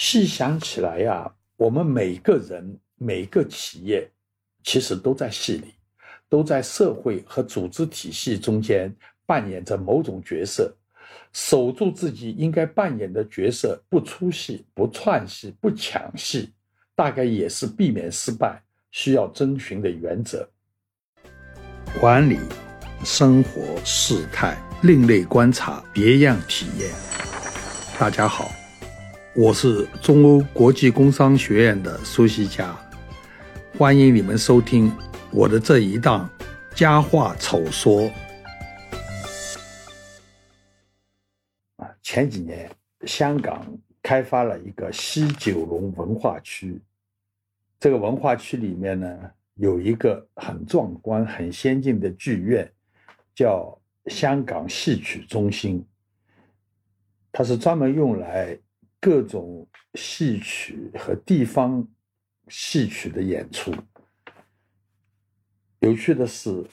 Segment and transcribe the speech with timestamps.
[0.00, 4.10] 细想起来呀，我们每个人、每个企业，
[4.64, 5.74] 其实都在戏里，
[6.26, 8.90] 都在社会和组织体系中间
[9.26, 10.74] 扮演着某种角色。
[11.34, 16.50] 守住自己应该扮演的角色，不出戏、不串戏、不抢戏，
[16.94, 20.48] 大概也是避免失败需要遵循的原则。
[22.00, 22.38] 管理、
[23.04, 26.90] 生活、事态、另类观察、别样体验。
[27.98, 28.50] 大家好，
[29.36, 32.76] 我是中欧国际工商学院的苏西佳，
[33.78, 34.92] 欢迎你们收听
[35.30, 36.28] 我的这一档
[36.76, 38.02] 《佳话丑说》。
[41.76, 42.68] 啊前几年，
[43.06, 43.64] 香港
[44.02, 46.80] 开发了一个西九龙文化区。
[47.78, 52.68] 这个文化区里面呢，有一个很壮观、很先进的剧院，
[53.32, 55.86] 叫香港戏曲中心。
[57.30, 58.58] 它是专门用来
[59.00, 61.88] 各种戏曲和地方
[62.48, 63.74] 戏曲的演出。
[65.80, 66.64] 有趣的是，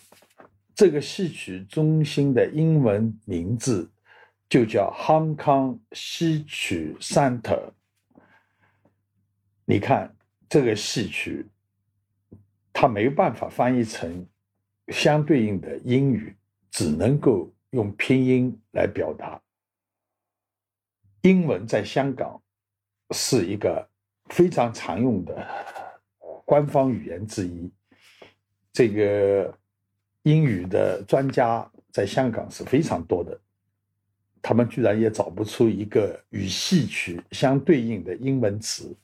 [0.75, 3.89] 这个戏曲中心的英文名字。
[4.49, 7.73] 就叫 Hong Kong 戏曲 Center。
[9.65, 10.15] 你看
[10.47, 11.45] 这个戏曲，
[12.71, 14.25] 它没办法翻译成
[14.87, 16.33] 相对应的英语，
[16.71, 19.41] 只能够用拼音来表达。
[21.27, 22.41] 英文在香港
[23.13, 23.85] 是一个
[24.29, 25.45] 非常常用的
[26.45, 27.69] 官方语言之一。
[28.71, 29.53] 这个
[30.23, 33.37] 英语的专家在香港是非常多的。
[34.41, 38.95] 他们居然也找不出一个与戏曲相对应的英文词。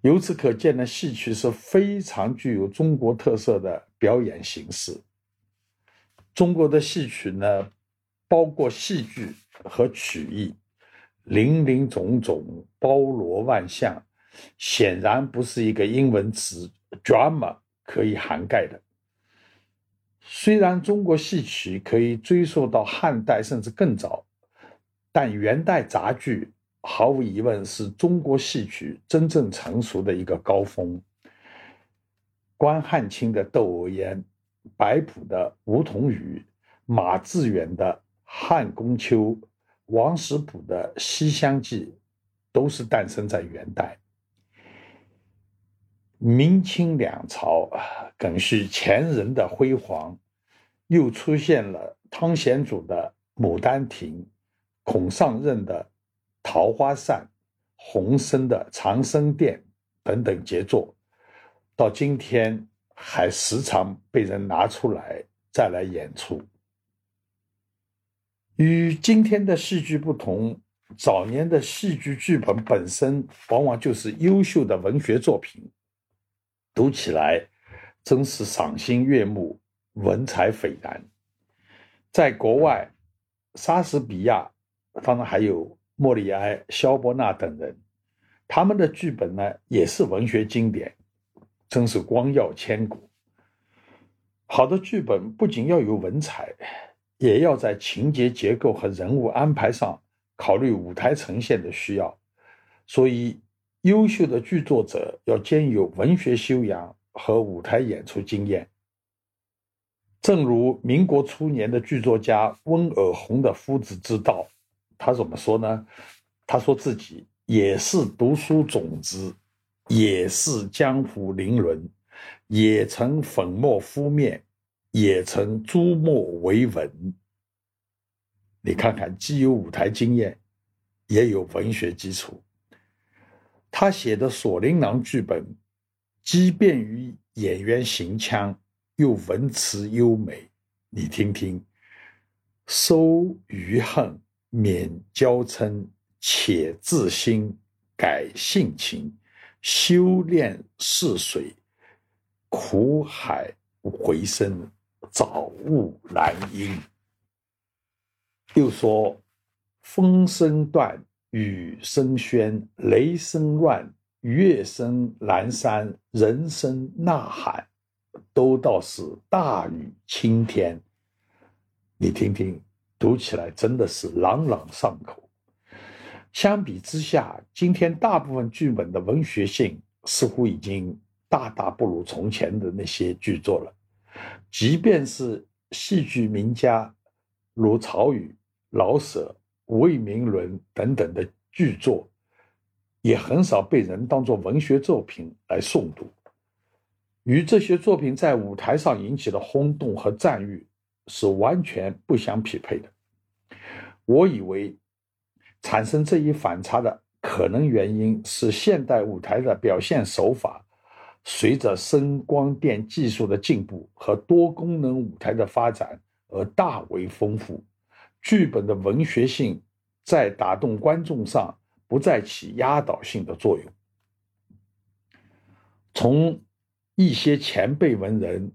[0.00, 5.00] 由此可见呢，戏曲是非常具有中国特色的表演形式。
[6.34, 7.70] 中国的戏曲呢，
[8.26, 10.52] 包括戏剧和曲艺，
[11.24, 12.44] 林林总总，
[12.78, 14.02] 包罗万象，
[14.58, 16.70] 显然不是一个英文词
[17.02, 18.80] “drama” 可以涵盖的。
[20.20, 24.24] 虽然中国戏曲可以追溯到汉代甚至更早，
[25.12, 26.50] 但元代杂剧
[26.82, 31.00] 毫无疑问是中国戏曲真正成熟的一个高峰。
[32.56, 34.16] 关汉卿的《窦娥冤》，
[34.76, 36.42] 白朴的《梧桐雨》，
[36.86, 37.92] 马致远的
[38.24, 39.36] 《汉宫秋》，
[39.86, 41.86] 王实甫的《西厢记》，
[42.52, 43.98] 都是诞生在元代。
[46.18, 47.70] 明清两朝
[48.16, 50.18] 更是前人的辉煌，
[50.86, 54.22] 又出现了汤显祖的《牡丹亭》，
[54.84, 55.84] 孔尚任的
[56.42, 57.26] 《桃花扇》，
[57.76, 59.58] 洪升的《长生殿》
[60.02, 60.94] 等等杰作，
[61.76, 66.40] 到今天还时常被人拿出来再来演出。
[68.56, 70.60] 与今天的戏剧不同，
[70.96, 75.68] 早年的戏剧剧本本身往往就是优秀的文学作品。
[76.72, 77.44] 读起来
[78.04, 79.58] 真是赏心悦目，
[79.94, 81.04] 文采斐然。
[82.12, 82.88] 在国外，
[83.56, 84.48] 莎士比亚，
[85.02, 87.76] 当然还有莫里埃、萧伯纳等人，
[88.46, 90.94] 他们的剧本呢也是文学经典，
[91.68, 93.10] 真是光耀千古。
[94.46, 96.54] 好的剧本不仅要有文采，
[97.18, 100.00] 也要在情节结构和人物安排上
[100.36, 102.18] 考虑舞台呈现的需要，
[102.86, 103.40] 所以。
[103.84, 108.66] 优秀的剧作者要兼有文学修养和舞台演出经验。
[110.22, 114.48] 正如民国初年的剧作家温尔洪的夫子之道，
[114.96, 115.86] 他怎么说呢？
[116.46, 119.36] 他说自己也是读书种子，
[119.88, 121.86] 也是江湖伶伦，
[122.46, 124.42] 也曾粉墨敷面，
[124.94, 126.88] 也曾朱墨为文。
[128.60, 130.38] 你看看，既有舞台经验，
[131.08, 132.40] 也有文学基础。
[133.72, 135.44] 他写的《锁麟囊》剧本，
[136.22, 138.56] 既便于演员行腔，
[138.94, 140.48] 又文辞优美。
[140.90, 141.60] 你听听：
[142.68, 144.16] 收余恨，
[144.50, 145.84] 免娇嗔，
[146.20, 147.52] 且自新，
[147.96, 149.12] 改性情，
[149.60, 151.52] 修炼似水，
[152.48, 153.52] 苦海
[153.82, 154.70] 回声，
[155.14, 156.76] 早悟兰因。
[158.52, 159.16] 又说
[159.80, 161.02] 风声断。
[161.30, 167.66] 雨声喧，雷声乱，月声阑珊，人声呐喊，
[168.32, 170.80] 都道是大雨倾天。
[171.98, 172.60] 你听听，
[173.00, 175.28] 读起来真的是朗朗上口。
[176.32, 180.96] 相比之下，今天大部分剧本的文学性似乎已经
[181.28, 183.74] 大大不如从前的那些剧作了。
[184.50, 186.94] 即便是戏剧名家
[187.54, 188.34] 如曹禺、
[188.70, 189.34] 老舍。
[189.68, 192.06] 魏明伦等等的剧作，
[193.00, 196.06] 也很少被人当作文学作品来诵读，
[197.22, 200.66] 与这些作品在舞台上引起的轰动和赞誉
[201.06, 202.92] 是完全不相匹配的。
[204.04, 204.76] 我以为，
[205.62, 210.63] 产生这一反差的可能原因是现代舞台的表现手法。
[211.24, 215.98] 随着声光电技术的进步和多功能舞台的发展
[216.28, 217.64] 而大为丰富，
[218.20, 219.60] 剧本的文学性
[220.04, 221.56] 在打动观众上
[221.86, 223.64] 不再起压倒性的作用。
[225.94, 226.38] 从
[226.94, 228.52] 一些前辈文人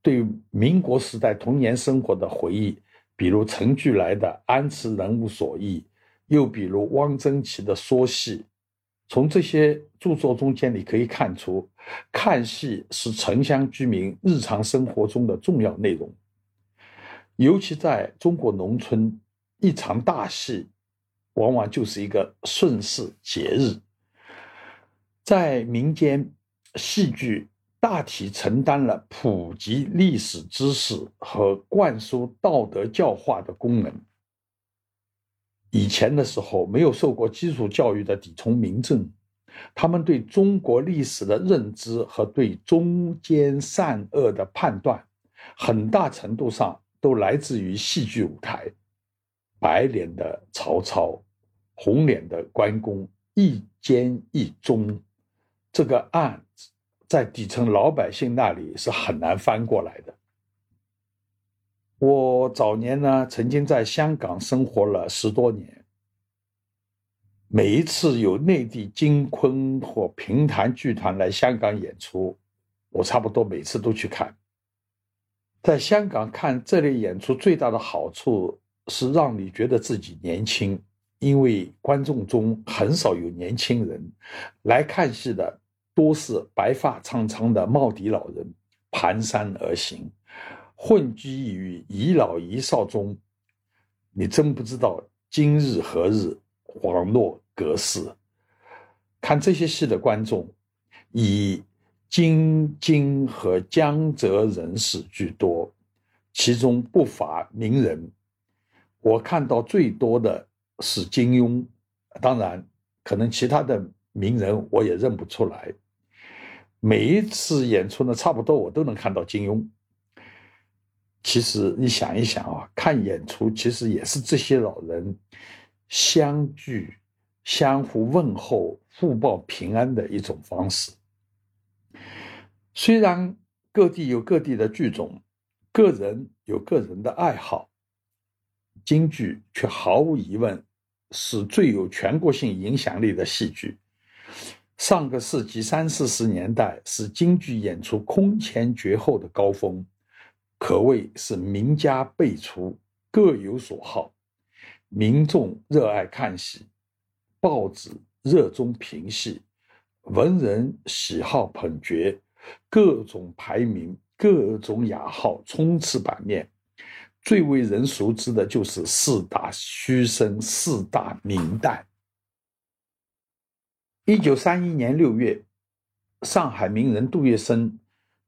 [0.00, 2.78] 对民国时代童年生活的回忆，
[3.16, 5.80] 比如陈巨来的《安慈人物所忆》，
[6.26, 8.38] 又比如汪曾祺的《说戏》。
[9.08, 11.66] 从这些著作中间，你可以看出，
[12.12, 16.12] 看戏是城乡居民日常生活中的重要内容。
[17.36, 19.18] 尤其在中国农村，
[19.60, 20.68] 一场大戏
[21.32, 23.80] 往往就是一个顺势节日。
[25.22, 26.30] 在民间，
[26.74, 27.48] 戏剧
[27.80, 33.90] 大体承担了普及历史知识和灌输道德教化的功能。
[35.70, 39.10] 以前的时候，没有受过基础教育的底层民众，
[39.74, 45.02] 他们对中国历史的认知和对忠奸善恶的判断，
[45.56, 48.70] 很大程度上都来自于戏剧舞台。
[49.58, 51.22] 白脸的曹操，
[51.74, 55.00] 红脸的关公，一奸一忠，
[55.72, 56.70] 这个案子
[57.06, 60.14] 在底层老百姓那里是很难翻过来的。
[61.98, 65.83] 我早年呢，曾经在香港生活了十多年。
[67.48, 72.36] 每一次有内地京昆或评弹剧团来香港演出，
[72.90, 74.34] 我差不多每次都去看。
[75.62, 78.58] 在香港看这类演出，最大的好处
[78.88, 80.78] 是让你觉得自己年轻，
[81.20, 84.12] 因为观众中很少有年轻人，
[84.62, 85.58] 来看戏的
[85.94, 88.52] 多是白发苍苍的耄耋老人，
[88.90, 90.10] 蹒跚而行。
[90.74, 93.16] 混迹于遗老遗少中，
[94.10, 96.36] 你真不知道今日何日，
[96.80, 98.00] 恍若隔世。
[99.20, 100.46] 看这些戏的观众，
[101.12, 101.62] 以
[102.08, 105.72] 京津和江浙人士居多，
[106.32, 108.10] 其中不乏名人。
[109.00, 110.46] 我看到最多的
[110.80, 111.64] 是金庸，
[112.20, 112.64] 当然，
[113.02, 113.82] 可能其他的
[114.12, 115.72] 名人我也认不出来。
[116.80, 119.66] 每一次演出呢，差不多我都能看到金庸。
[121.22, 125.16] 其实你想一想啊，看演出其实也是这些老人
[125.88, 126.96] 相聚、
[127.44, 130.92] 相互问候、互报平安的一种方式。
[132.72, 133.36] 虽然
[133.72, 135.22] 各地有各地的剧种，
[135.72, 137.68] 个人有个人的爱好，
[138.84, 140.64] 京剧却毫无疑问
[141.10, 143.78] 是最有全国性影响力的戏剧。
[144.78, 149.84] 上个世纪三四十年代是京剧演出空前绝后的高峰。
[150.58, 152.78] 可谓是名家辈出，
[153.10, 154.13] 各有所好。
[154.96, 156.64] 民众热爱看戏，
[157.40, 157.90] 报纸
[158.22, 159.42] 热衷评戏，
[160.02, 162.16] 文人喜好捧角，
[162.70, 166.48] 各种排名、各种雅号充斥版面。
[167.22, 171.82] 最为人熟知的就是四大须生、四大名旦。
[174.04, 175.42] 一九三一年六月，
[176.22, 177.76] 上海名人杜月笙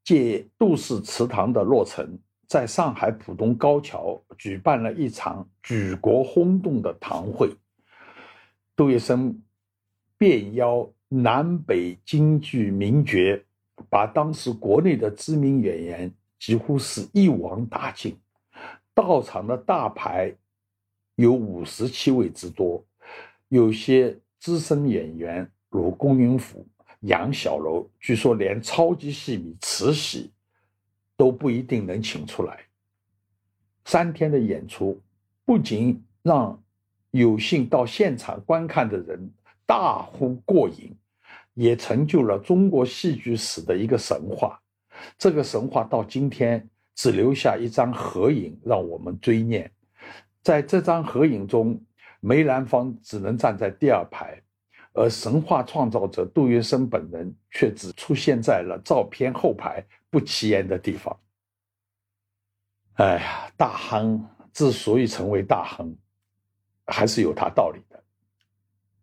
[0.02, 2.18] 借杜氏祠堂的落成。
[2.46, 7.50] 在上海浦东高桥举办了一场举国轰动的堂会，
[8.76, 9.34] 杜月笙
[10.16, 13.44] 便邀南北京剧名角，
[13.88, 18.16] 把当时国内的知名演员几乎是一网打尽。
[18.94, 20.32] 到场的大牌
[21.16, 22.82] 有五十七位之多，
[23.48, 26.66] 有些资深演员如龚云甫、
[27.00, 30.30] 杨小楼，据说连超级戏迷慈禧。
[31.16, 32.58] 都不一定能请出来。
[33.84, 35.00] 三天的演出，
[35.44, 36.60] 不仅让
[37.12, 39.30] 有幸到现场观看的人
[39.64, 40.94] 大呼过瘾，
[41.54, 44.60] 也成就了中国戏剧史的一个神话。
[45.16, 49.70] 这个神话到今天只留下一张合影让我们追念。
[50.42, 51.80] 在这张合影中，
[52.20, 54.40] 梅兰芳只能站在第二排，
[54.92, 59.84] 而神话创造者杜月笙本人却只出现在了照片后排。
[60.16, 61.14] 不起眼的地方。
[62.94, 65.94] 哎呀，大亨之所以成为大亨，
[66.86, 68.02] 还是有他道理的。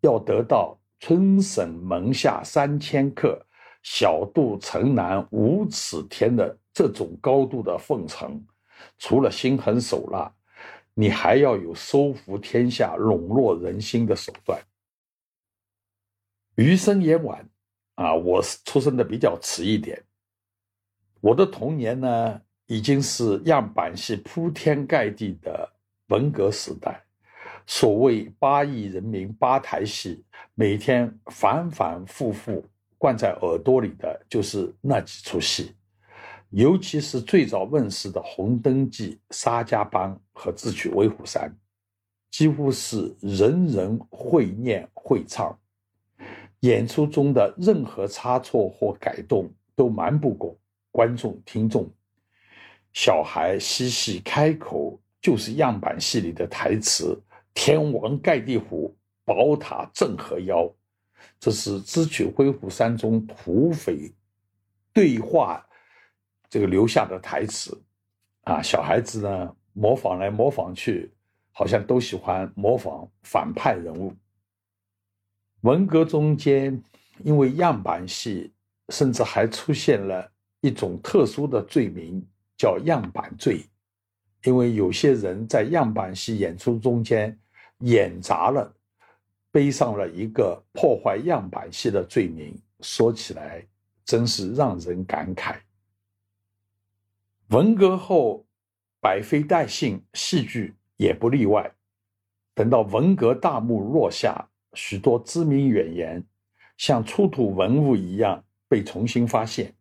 [0.00, 3.40] 要得到春省门下三千客，
[3.84, 8.44] 小肚城南五尺天的这种高度的奉承，
[8.98, 10.34] 除了心狠手辣，
[10.94, 14.60] 你还要有收服天下、笼络人心的手段。
[16.56, 17.48] 余生也晚
[17.94, 20.04] 啊，我出生的比较迟一点。
[21.24, 25.66] 我的童年呢，已经是样板戏铺天盖地的
[26.08, 27.02] 文革时代。
[27.66, 30.22] 所谓八亿人民八台戏，
[30.54, 32.62] 每天反反复复
[32.98, 35.72] 灌在耳朵里的就是那几出戏，
[36.50, 41.48] 尤其是最早问世的《红灯记》《沙家浜》和《智取威虎山》，
[42.36, 45.58] 几乎是人人会念会唱。
[46.60, 50.54] 演出中的任何差错或改动都瞒不过
[50.94, 51.92] 观众听众。
[52.92, 57.20] 小孩嬉戏开口就是样板戏里的台词。
[57.52, 60.72] 天王盖地虎，宝塔镇河妖，
[61.40, 64.12] 这是《智取威虎山》中土匪
[64.92, 65.64] 对话
[66.48, 67.76] 这个留下的台词
[68.42, 68.62] 啊。
[68.62, 71.12] 小孩子呢，模仿来模仿去，
[71.50, 74.14] 好像都喜欢模仿反派人物。
[75.62, 76.80] 文革中间，
[77.24, 78.52] 因为样板戏，
[78.90, 80.30] 甚至还出现了
[80.64, 83.66] 一种特殊的罪名，叫样板罪，
[84.44, 87.38] 因为有些人在样板戏演出中间。
[87.80, 88.72] 演砸了，
[89.50, 93.66] 背上了一个破坏样板戏的罪名，说起来
[94.06, 95.56] 真是让人感慨。
[97.48, 98.46] 文革后，
[99.02, 101.70] 百废待兴，戏剧也不例外。
[102.54, 106.24] 等到文革大幕落下，许多知名演员
[106.78, 109.74] 像出土文物一样被重新发现，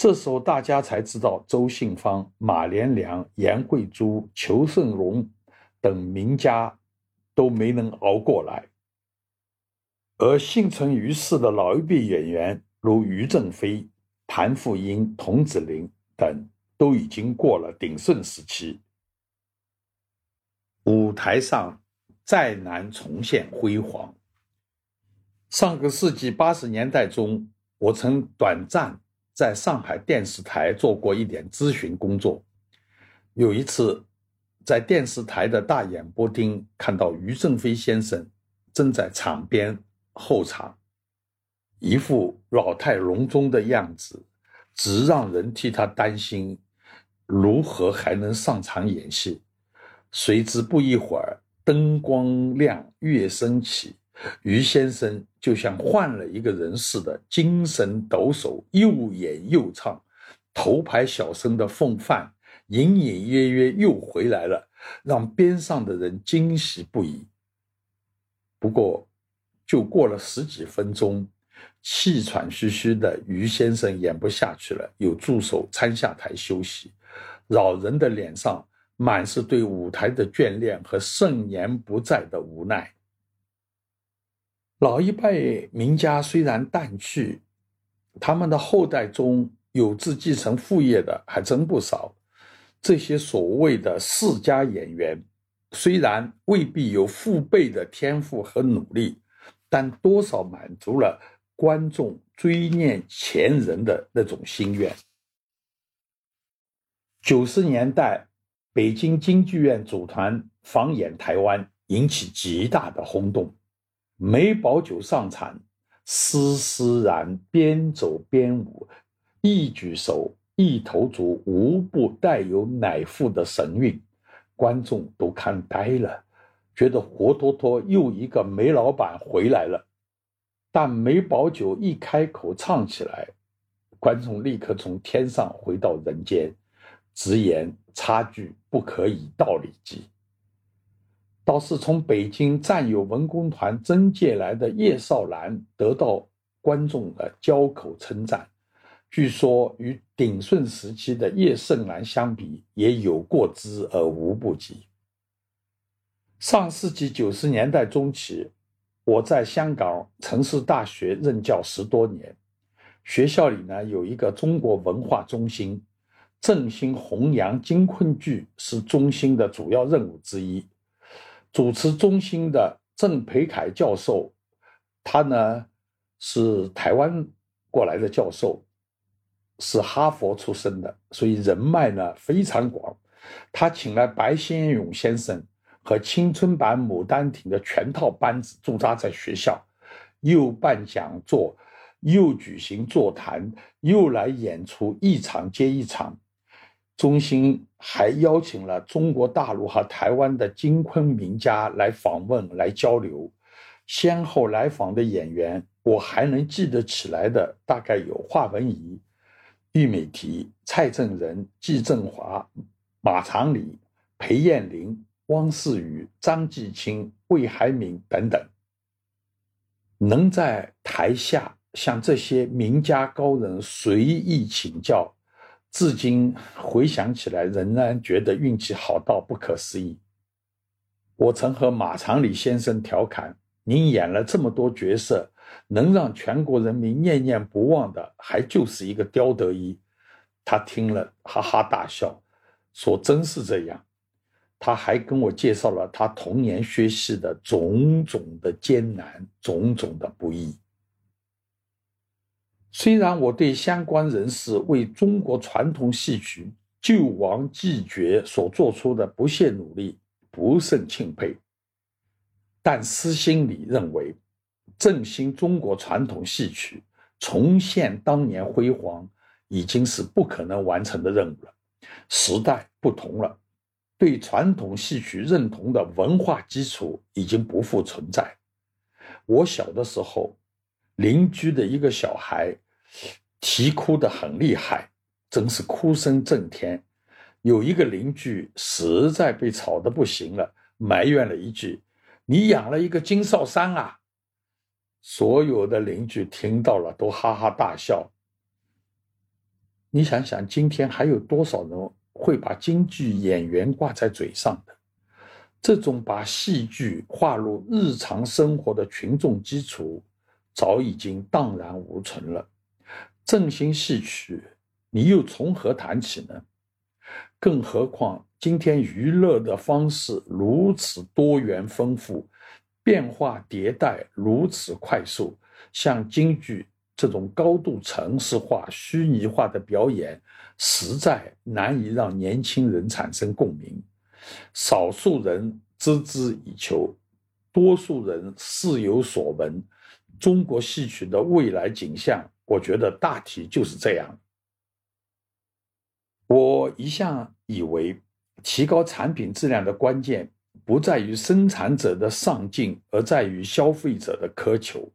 [0.00, 5.28] 这时候大家才知道周信芳、马连良、严慧珠、裘盛戎
[5.82, 6.74] 等名家。
[7.32, 8.68] 都没能熬过来，
[10.18, 13.88] 而幸存于世的老一辈演员，如于正飞、
[14.26, 18.82] 谭富英、童子霖等，都已经过了鼎盛时期。
[20.84, 21.80] 舞台上
[22.24, 24.14] 再难重现辉煌。
[25.48, 29.00] 上个世纪八十年代中，我曾短暂
[29.40, 32.44] 在上海电视台做过一点咨询工作，
[33.32, 34.04] 有一次。
[34.66, 38.24] 在电视台的大演播厅看到于正飞先生
[38.74, 39.76] 正在场边
[40.12, 40.76] 候场，
[41.78, 44.22] 一副老态龙钟的样子，
[44.74, 46.60] 直让人替他担心，
[47.24, 49.40] 如何还能上场演戏？
[50.12, 53.96] 谁知不一会儿，灯光亮，乐声起，
[54.42, 60.00] 于先生就像换了一个人似的，精神抖擞，又演又唱，
[60.52, 62.32] 头牌小生的风范。
[62.66, 64.68] 隐隐约约又回来了，
[65.02, 67.26] 让边上的人惊喜不已。
[68.60, 69.08] 不过，
[69.66, 71.26] 就过了十几分钟，
[71.82, 76.92] 气喘吁吁的于先生演不下去了，有助手参下台休息。
[77.48, 82.88] 老人的脸上满是对舞台的眷恋和盛年不在的无奈。
[84.80, 87.42] 老一辈名家虽然淡去，
[88.18, 92.14] 他们的后代中有志继承父业的还真不少。
[92.80, 95.22] 这些所谓的世家演员，
[95.72, 99.20] 虽然未必有父辈的天赋和努力，
[99.68, 101.20] 但多少满足了
[101.54, 104.90] 观众追念前人的那种心愿。
[107.20, 108.26] 九十年代，
[108.72, 113.54] 北京京剧院组团访演台湾，引起极大的轰动。
[114.22, 115.58] 梅葆玖上场，
[116.04, 118.86] 丝丝然，边走边舞，
[119.40, 120.36] 一举手。
[120.56, 123.98] 一头足无不带有乃父的神韵，
[124.54, 126.22] 观众都看呆了，
[126.76, 129.86] 觉得活脱脱又一个梅老板回来了。
[130.70, 133.26] 但梅葆玖一开口唱起来，
[133.98, 136.54] 观众立刻从天上回到人间，
[137.14, 140.02] 直言差距不可以道理计。
[141.44, 146.26] 倒是从北京战友文工团征借来的叶少兰得到
[146.60, 148.46] 观众的交口称赞。
[149.10, 154.86] 据说与鼎盛时期的叶盛兰相比，也有过之而无不及。
[156.38, 158.48] 上世纪九十年代中期，
[159.04, 162.36] 我在香港城市大学任教十多年，
[163.02, 165.82] 学校里呢有一个中国文化中心，
[166.40, 170.64] 振兴弘扬京昆剧是中心的主要任务之一。
[171.52, 174.32] 主持中心的郑培凯教授，
[175.02, 175.66] 他呢
[176.18, 177.26] 是台湾
[177.70, 178.64] 过来的教授。
[179.62, 182.96] 是哈佛出身的，所以人脉呢非常广。
[183.52, 185.44] 他请来白先勇先生
[185.82, 189.62] 和青春版《牡丹亭》的全套班子驻扎在学校，
[190.20, 191.54] 又办讲座，
[192.00, 196.18] 又举行座谈，又来演出，一场接一场。
[197.00, 203.32] 中心还邀请了中国大陆和台湾的金昆名家来访问、来交流。
[203.86, 209.00] 先后来访的演员我还能记得起来的大概有华文怡、
[209.72, 212.46] 郁美缇、蔡正仁、季振华、
[213.00, 213.78] 马长礼、
[214.18, 218.38] 裴艳玲、汪世宇、张继清、魏海敏等等。
[219.96, 225.10] 能在台下向这些名家高人随意请教，
[225.70, 229.96] 至今回想起来，仍然觉得运气好到不可思议。
[231.16, 235.30] 我曾和马长礼先生调侃：“您演了这么多角色，
[235.68, 239.78] 能让全国人民念念不忘的，还就是一个刁德一。”
[240.44, 242.20] 他听了哈哈大笑，
[242.72, 243.84] 说：“真是这样。”
[244.58, 250.54] 他还跟我介绍了他童年学习的种种的艰难，种种的不易。
[252.82, 259.98] 虽然我对相关人士为中国传统戏曲救亡继绝所做出的不懈努力
[260.30, 261.36] 不胜钦佩，
[262.62, 264.14] 但私心里认为，
[264.78, 266.82] 振兴中国传统戏曲、
[267.18, 269.06] 重现当年辉煌，
[269.48, 271.52] 已经是不可能完成的任务了。
[272.08, 273.38] 时代不同了。
[273.98, 278.34] 对传统戏曲认同的文化基础已经不复存在。
[279.26, 280.34] 我小的时候，
[280.96, 282.56] 邻居的一个小孩
[283.40, 284.90] 啼哭得很厉害，
[285.30, 286.82] 真是哭声震天。
[287.42, 291.82] 有一个邻居实在被吵得不行了，埋怨了一句
[292.26, 293.98] ：“你养了一个金少山啊！”
[295.02, 298.10] 所有的邻居听到了都哈哈大笑。
[299.90, 301.90] 你想想，今天还有多少人？
[302.12, 304.76] 会把京剧演员挂在嘴上的，
[305.62, 310.02] 这种把戏剧划入日常生活的群众基础，
[310.52, 312.46] 早已经荡然无存了。
[313.30, 314.42] 振兴戏曲，
[314.90, 316.42] 你又从何谈起呢？
[317.38, 322.28] 更何况今天娱乐的方式如此多元丰富，
[322.82, 325.38] 变化迭代如此快速，
[325.72, 326.66] 像京剧
[326.96, 330.20] 这种高度程式化、虚拟化的表演。
[330.58, 333.80] 实在难以让年轻人产生共鸣，
[334.52, 336.92] 少数人孜孜以求，
[337.52, 339.62] 多数人似有所闻。
[340.18, 344.18] 中国戏曲的未来景象，我觉得大体就是这样。
[346.26, 348.02] 我一向以为，
[348.42, 350.28] 提高产品质量的关键
[350.64, 354.90] 不在于生产者的上进，而在于消费者的苛求。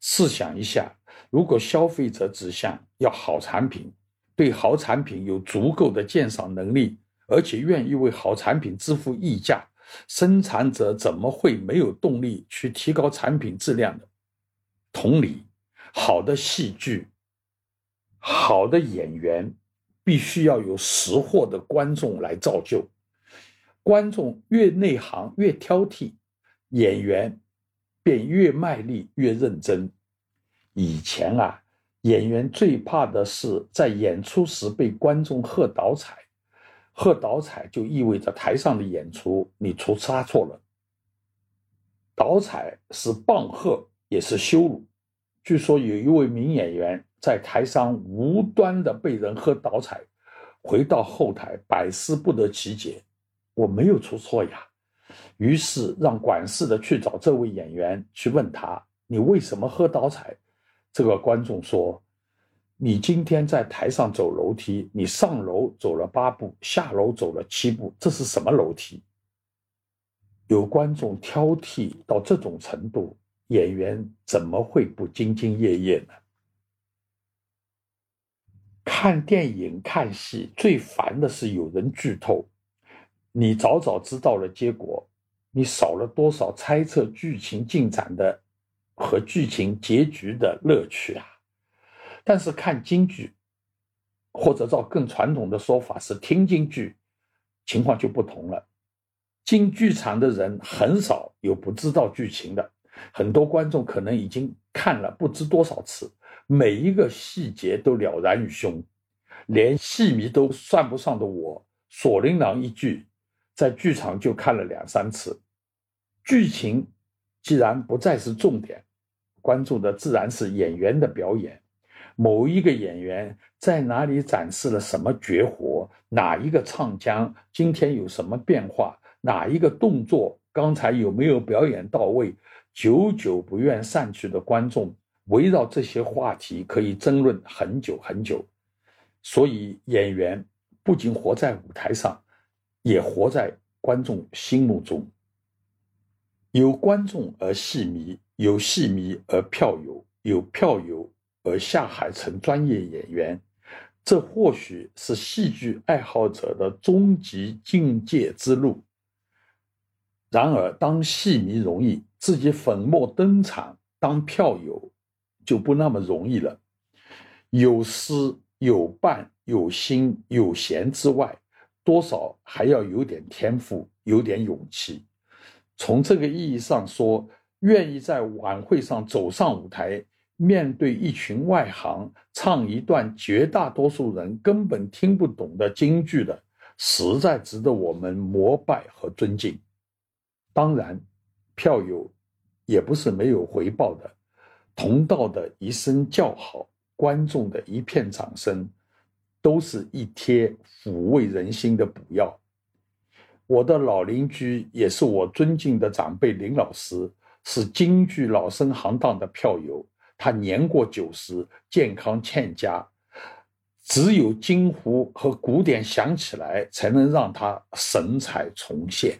[0.00, 0.94] 试想一下，
[1.30, 3.90] 如果消费者只想要好产品，
[4.36, 9.66] 对好产品有足够的鉴赏能力，而且愿意为好产品支付溢价，
[10.08, 14.04] 生产者怎么会没有动力去提高产品质量呢？
[14.92, 15.46] 同理，
[15.92, 17.08] 好的戏剧、
[18.18, 19.54] 好的演员，
[20.02, 22.88] 必须要有识货的观众来造就。
[23.82, 26.14] 观众越内行、越挑剔，
[26.70, 27.40] 演员
[28.02, 29.90] 便越卖力、越认真。
[30.72, 31.60] 以前啊。
[32.02, 36.18] 演员最怕的是在演出时被观众喝倒彩，
[36.90, 40.60] 喝倒彩就意味着台上的演出你出差错了。
[42.16, 44.84] 倒彩是棒喝，也是羞辱。
[45.44, 50.00] 据说有一位名演员在台上无端的被人喝倒彩，
[50.62, 53.02] 回到后台百思不得其解。
[53.54, 54.66] 我没有出错呀，
[55.36, 60.34] 于是让管事的去找这位演员去问他：“你为什么喝倒彩？”
[60.92, 62.02] 这个观众说
[62.78, 69.02] ：“你今天在台上走楼梯，你上楼走了八步，下楼走了七步，这是什么楼梯？”
[70.48, 73.16] 有观众挑剔到这种程度，
[73.52, 76.14] 演员怎么会不兢兢业业呢？
[78.84, 82.48] 看电影、看戏最烦的是有人剧透，
[83.30, 85.08] 你早早知道了结果，
[85.50, 88.40] 你少了多少猜测剧情进展的？
[88.94, 91.26] 和剧情结局的乐趣啊！
[92.22, 93.32] 但是看京剧，
[94.32, 96.94] 或者照更传统的说法是听京剧，
[97.64, 98.68] 情况就不同了。
[99.44, 102.70] 进剧场的人很少有不知道剧情的，
[103.10, 106.12] 很多观众可能已经看了不知多少次，
[106.46, 108.82] 每一个细节都了然于胸。
[109.46, 113.06] 连戏迷都算不上的我，锁麟囊一句，
[113.54, 115.40] 在剧场就看了两三次。
[116.24, 116.86] 剧情
[117.42, 118.82] 既然不再是重点。
[119.40, 121.60] 关注的自然是演员的表演，
[122.14, 132.32] 某一个演员在哪里展示了什么绝活，哪一个唱腔今天有什么变化，哪一个动作刚才有没有表演到位，
[132.74, 134.94] 久久不愿散去的观众
[135.26, 138.44] 围绕这些话题可以争论很久很久。
[139.22, 140.44] 所以演员
[140.82, 142.20] 不仅活在舞台上，
[142.82, 145.06] 也活在观众心目中。
[146.50, 148.18] 有观众而戏迷。
[148.36, 151.08] 有戏迷而票友，有票友
[151.44, 153.40] 而下海成专业演员，
[154.04, 158.82] 这或许是戏剧爱好者的终极境界之路。
[160.32, 164.90] 然而，当戏迷容易，自己粉墨登场当票友
[165.44, 166.58] 就不那么容易了。
[167.50, 171.36] 有诗、有伴、有心、有闲之外，
[171.84, 175.04] 多少还要有点天赋，有点勇气。
[175.76, 180.02] 从这个意义上说，愿意在晚会上走上舞台，
[180.36, 186.42] 面对一群外行，唱一段绝大多数人根本听不懂的京剧的，
[186.78, 189.58] 实在值得我们膜拜和尊敬。
[190.52, 191.00] 当然，
[191.54, 192.10] 票友
[192.66, 194.10] 也不是没有回报的，
[194.74, 198.68] 同道的一声叫好，观众的一片掌声，
[199.40, 202.38] 都是一贴抚慰人心的补药。
[203.46, 207.10] 我的老邻居也是我尊敬的长辈林老师，
[207.44, 209.84] 是京剧老生行当的票友，
[210.16, 212.86] 他年过九十，健康欠佳，
[213.84, 219.18] 只有京胡和古典响起来，才能让他神采重现。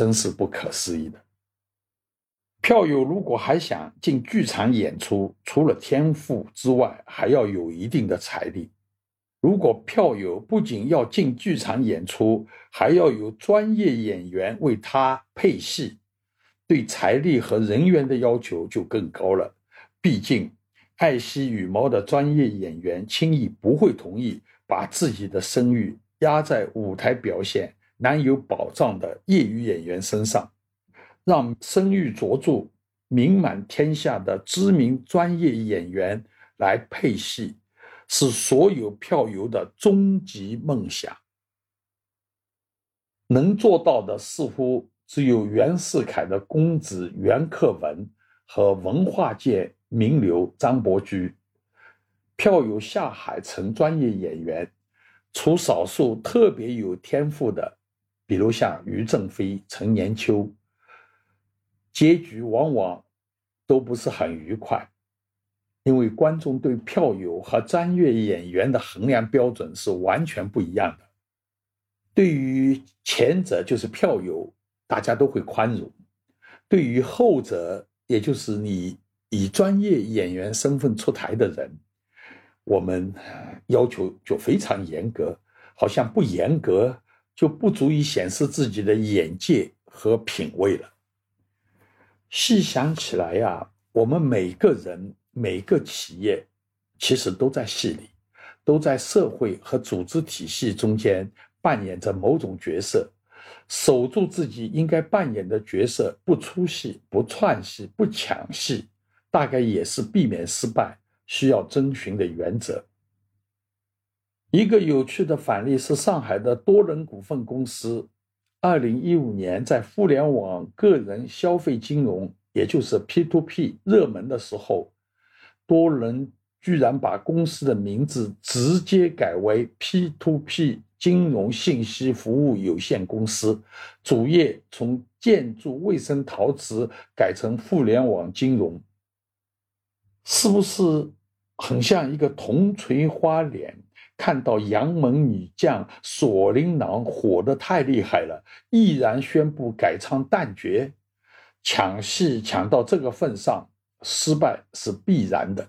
[0.00, 1.22] 真是不可思议的。
[2.62, 8.70] 票友如果还想进剧场演出，除了天赋之外，还要有一定的财力。
[9.42, 15.98] 如果票友不仅要进剧场演出，还要有专业演员为他配戏，
[16.66, 19.54] 对财力和人员的要求就更高了。
[20.00, 20.50] 毕竟，
[20.96, 27.74] 爱惜羽毛的专业演员轻易不会同意把自己的声誉压在舞台表现。
[28.02, 30.50] 难有保障的业余演员身上，
[31.22, 32.66] 让声誉卓著、
[33.08, 36.24] 名满天下的知名专业演员
[36.56, 37.58] 来配戏，
[38.08, 41.14] 是所有票友的终极梦想。
[43.26, 48.08] 能做到的，似乎只有袁世凯的公子袁克文
[48.46, 51.36] 和文化界名流张伯驹。
[52.36, 54.72] 票友下海成专业演员，
[55.34, 57.76] 除少数特别有天赋的。
[58.30, 60.48] 比如像于正飞、陈年秋，
[61.92, 63.04] 结局往往
[63.66, 64.88] 都不是很愉快，
[65.82, 71.04] 因为观众对票友和专业演员的衡量标准是完全不一样的。
[72.14, 74.54] 对于前者就是票友，
[74.86, 75.90] 大家都会宽容；
[76.68, 78.96] 对于后者，也就是你
[79.30, 81.76] 以专业演员身份出台的人，
[82.62, 83.12] 我们
[83.66, 85.36] 要求就非常严格，
[85.74, 86.96] 好像不严格。
[87.40, 90.92] 就不足以显示自己的眼界和品味了。
[92.28, 96.46] 细想起来呀，我们每个人、每个企业，
[96.98, 98.10] 其实都在戏里，
[98.62, 101.26] 都在社会和组织体系中间
[101.62, 103.10] 扮演着某种角色。
[103.68, 108.86] 守住自己应该扮演的角色，不出戏、不串戏、不抢戏，
[109.30, 112.84] 大概也是避免失败需要遵循的原则。
[114.50, 118.08] 一个有趣的反例是上海的多人股份公司，
[118.60, 124.92] 二零一五年在互联网个人消费金融，也就是 P to P 热门的时候，
[125.68, 133.62] 多人居然把公司的名字直接改为 P to P 金融信息服务有限公司，
[134.02, 138.82] 主业从建筑、卫生、陶瓷改成互联网金融，
[140.24, 141.08] 是不是
[141.56, 143.76] 很像一个铜锤花脸？
[144.20, 150.92] 看到杨门女将锁麟囊火得太厉害了，毅然宣布改唱旦角，
[151.62, 153.66] 抢戏抢到这个份上，
[154.02, 155.66] 失败是必然的。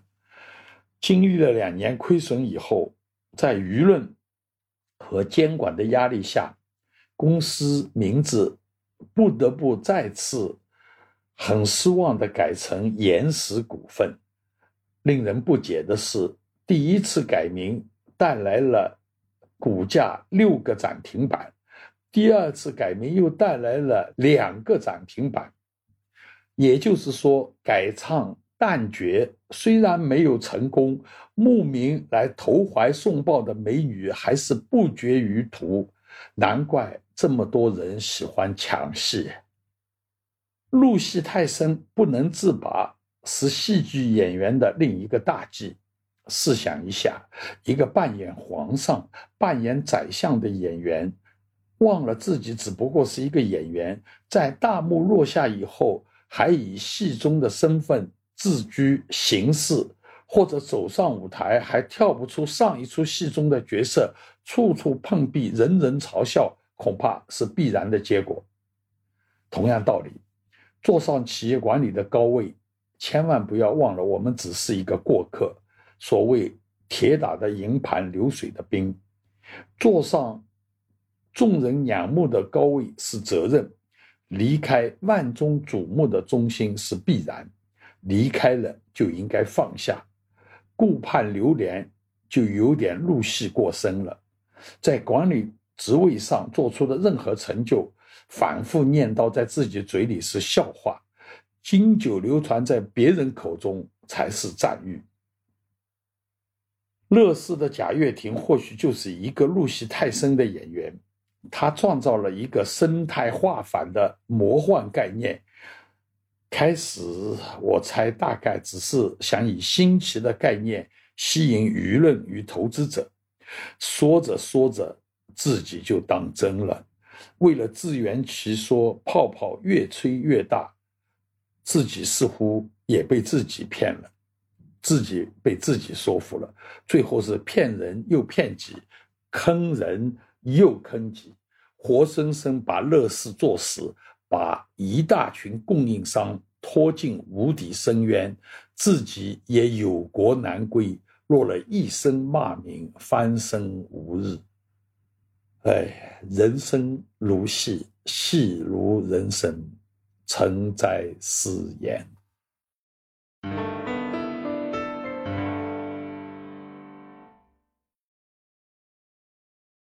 [0.99, 2.93] 经历了两年亏损以后，
[3.37, 4.13] 在舆论
[4.99, 6.53] 和监管的压力下，
[7.15, 8.59] 公司名字
[9.13, 10.59] 不得不再次
[11.37, 14.13] 很失望的改成岩石股份。
[15.03, 16.35] 令人不解的是，
[16.67, 17.87] 第一次改名。
[18.21, 18.99] 带来了
[19.57, 21.51] 股价六个涨停板，
[22.11, 25.51] 第二次改名又带来了两个涨停板，
[26.53, 31.03] 也就是说，改唱旦角虽然没有成功，
[31.33, 35.91] 慕名来投怀送抱的美女还是不绝于途，
[36.35, 39.31] 难怪这么多人喜欢抢戏。
[40.69, 45.75] 入戏太深不能自拔，是戏剧演员的另一个大忌。
[46.27, 47.21] 试想一下，
[47.63, 51.11] 一个扮演皇上、扮演宰相的演员，
[51.79, 59.85] 忘了自己只不过是一个演员，在大幕落下以后，还以戏中的身份自居行事，
[60.25, 64.13] 或者走上舞台还跳不出上一出戏中的角色，
[64.45, 68.43] 处处碰壁，人人嘲笑，恐怕是必然的结果。
[69.49, 70.11] 同样道理，
[70.81, 72.55] 坐上企业管理的高位。
[72.97, 75.57] 千万不要忘了，我们只是一个过客。
[76.01, 76.51] 所谓
[76.89, 78.93] 铁打的营盘流水的兵，
[79.79, 80.43] 坐上
[81.31, 83.71] 众人仰慕的高位是责任，
[84.29, 87.47] 离开万众瞩目的中心是必然。
[88.01, 90.03] 离开了就应该放下，
[90.75, 91.87] 顾盼流连
[92.27, 94.19] 就有点入戏过深了。
[94.81, 97.87] 在管理职位上做出的任何成就，
[98.29, 100.99] 反复念叨在自己嘴里是笑话，
[101.61, 104.99] 经久流传在别人口中才是赞誉。
[107.11, 110.97] 乐视的贾跃亭或许就是一个入戏太深的演员，
[111.51, 115.41] 他创造了一个生态化反的魔幻概念。
[116.49, 117.01] 开始，
[117.59, 123.11] 我猜大概只是想以新奇的概念吸引舆论与投资者。
[123.77, 124.97] 说着说着，
[125.35, 126.85] 自己就当真了。
[127.39, 130.73] 为了自圆其说，泡泡越吹越大，
[131.61, 134.09] 自己似乎也被自己骗了，
[134.81, 136.53] 自己被自己说服了。
[136.87, 138.75] 最后是骗人又骗己，
[139.29, 141.33] 坑人又坑己，
[141.77, 143.93] 活生生把乐视做死。
[144.31, 148.33] 把一大群供应商拖进无底深渊，
[148.75, 154.37] 自己也有国难归，落了一身骂名，翻身无日。
[155.63, 159.61] 哎，人生如戏，戏如人生，
[160.25, 162.07] 诚哉斯言。